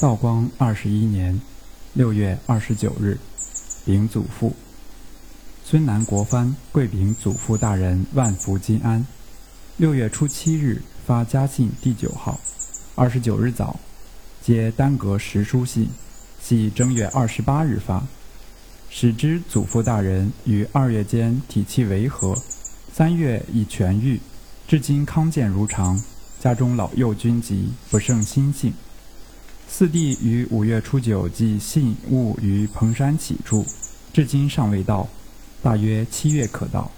[0.00, 1.38] 道光二十一年
[1.92, 3.18] 六月二十九日，
[3.84, 4.56] 禀祖父：
[5.62, 9.04] 孙南国藩跪禀祖父大人万福金安。
[9.76, 12.40] 六月初七日发家信第九号，
[12.94, 13.78] 二十九日早，
[14.40, 15.90] 接单阁十书信，
[16.40, 18.02] 系正月二十八日发。
[18.88, 22.34] 使知祖父大人于二月间体气维和，
[22.90, 24.18] 三月已痊愈，
[24.66, 26.02] 至今康健如常。
[26.40, 28.72] 家中老幼均疾，不胜心性。
[29.72, 33.64] 四弟于五月初九寄信物于彭山起住，
[34.12, 35.08] 至今尚未到，
[35.62, 36.90] 大约七月可到。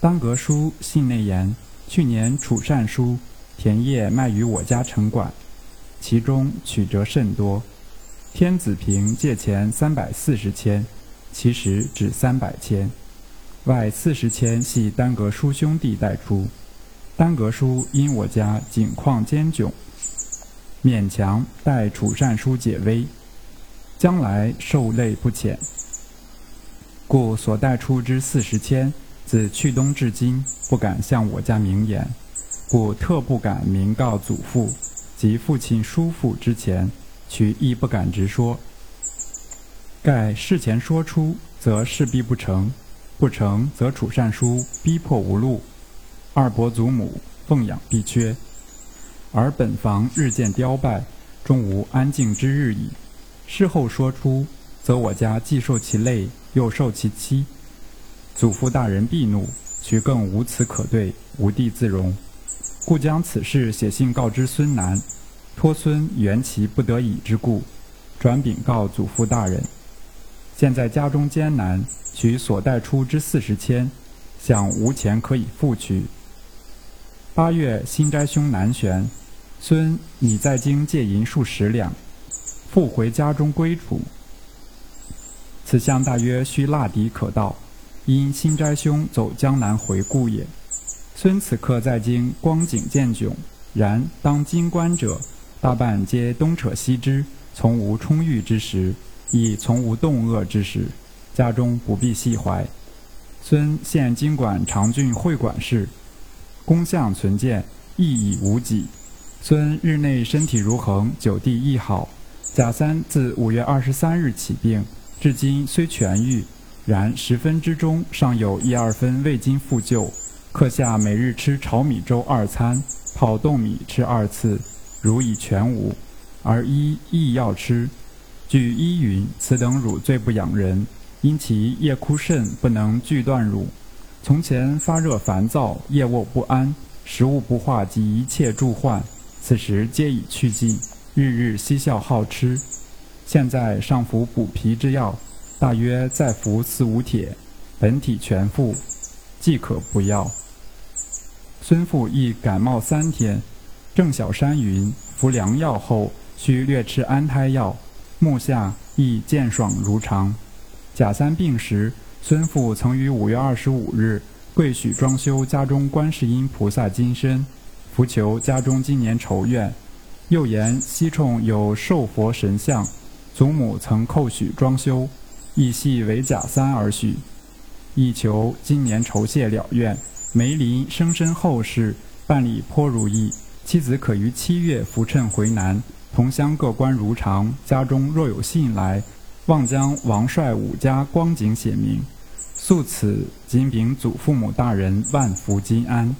[0.00, 1.54] 当阁书信内言，
[1.86, 3.18] 去年储善书
[3.58, 5.30] 田业卖于我家城管，
[6.00, 7.62] 其中曲折甚多。
[8.32, 10.84] 天子平借钱三百四十千，
[11.32, 12.90] 其实只三百千，
[13.64, 16.48] 外四十千系单阁叔兄弟代出。
[17.14, 19.70] 单阁书因我家景况艰窘，
[20.88, 23.04] 勉强代楚善书解危，
[23.98, 25.58] 将来受累不浅，
[27.06, 28.90] 故所带出之四十千，
[29.26, 32.08] 自去冬至今不敢向我家明言，
[32.70, 34.72] 故特不敢明告祖父
[35.14, 36.90] 及父亲叔父之前，
[37.28, 38.58] 取亦不敢直说。
[40.02, 42.70] 盖事前说出，则势必不成；
[43.18, 45.60] 不成，则楚善书逼迫无路。
[46.32, 48.34] 二伯祖母奉养必缺，
[49.32, 51.04] 而本房日渐凋败，
[51.44, 52.88] 终无安静之日矣。
[53.46, 54.46] 事后说出，
[54.82, 57.44] 则我家既受其累，又受其欺，
[58.34, 59.48] 祖父大人必怒，
[59.82, 62.16] 许更无此可对，无地自容，
[62.84, 65.00] 故将此事写信告知孙南，
[65.56, 67.62] 托孙原其不得已之故，
[68.18, 69.62] 转禀告祖父大人。
[70.56, 71.84] 现在家中艰难，
[72.14, 73.90] 取所带出之四十千，
[74.42, 76.02] 想无钱可以付取。
[77.38, 79.08] 八月，新斋兄南旋，
[79.60, 81.92] 孙拟在京借银数十两，
[82.68, 84.00] 复回家中归处。
[85.64, 87.54] 此项大约需蜡底可到，
[88.06, 90.44] 因新斋兄走江南回故也。
[91.14, 93.30] 孙此刻在京光景渐窘，
[93.72, 95.20] 然当金官者
[95.60, 98.92] 大半皆东扯西支，从无充裕之时，
[99.30, 100.86] 亦从无动恶之时，
[101.36, 102.66] 家中不必细怀。
[103.44, 105.88] 孙现经管长郡会馆事。
[106.68, 107.64] 公相存见，
[107.96, 108.84] 亦已无己。
[109.40, 112.06] 孙日内身体如恒，久地亦好。
[112.54, 114.84] 贾三自五月二十三日起病，
[115.18, 116.44] 至今虽痊愈，
[116.84, 120.12] 然十分之中尚有一二分未经复救。
[120.52, 122.82] 刻下每日吃炒米粥二餐，
[123.14, 124.60] 泡冻米吃二次，
[125.00, 125.94] 如已全无。
[126.42, 127.88] 而医亦要吃。
[128.46, 130.86] 据医云，此等乳最不养人，
[131.22, 133.66] 因其夜哭甚，不能拒断乳。
[134.22, 136.74] 从前发热烦躁，夜卧不安，
[137.04, 139.02] 食物不化及一切助患，
[139.40, 140.78] 此时皆已去尽，
[141.14, 142.60] 日日嬉笑好吃。
[143.24, 145.18] 现在上服补脾之药，
[145.58, 147.34] 大约再服四五帖，
[147.78, 148.74] 本体全复，
[149.40, 150.30] 即可不药。
[151.62, 153.40] 孙父亦感冒三天，
[153.94, 157.74] 郑小山云服良药后，需略吃安胎药，
[158.18, 160.34] 目下亦健爽如常。
[160.94, 161.92] 甲三病时。
[162.28, 164.20] 孙父曾于五月二十五日
[164.52, 167.46] 跪许装修家中观世音菩萨金身，
[167.90, 169.72] 伏求家中今年筹愿。
[170.28, 172.86] 又言西冲有寿佛神像，
[173.34, 175.08] 祖母曾叩许装修，
[175.54, 177.14] 亦系为假三而许，
[177.94, 179.96] 亦求今年酬谢了愿。
[180.34, 181.94] 梅林生身后事，
[182.26, 183.32] 办理颇如意。
[183.64, 185.82] 妻子可于七月扶趁回南，
[186.14, 187.50] 同乡各官如常。
[187.64, 189.02] 家中若有信来，
[189.46, 192.02] 望将王帅武家光景写明。
[192.68, 196.14] 素此，谨禀祖父母大人万福金安。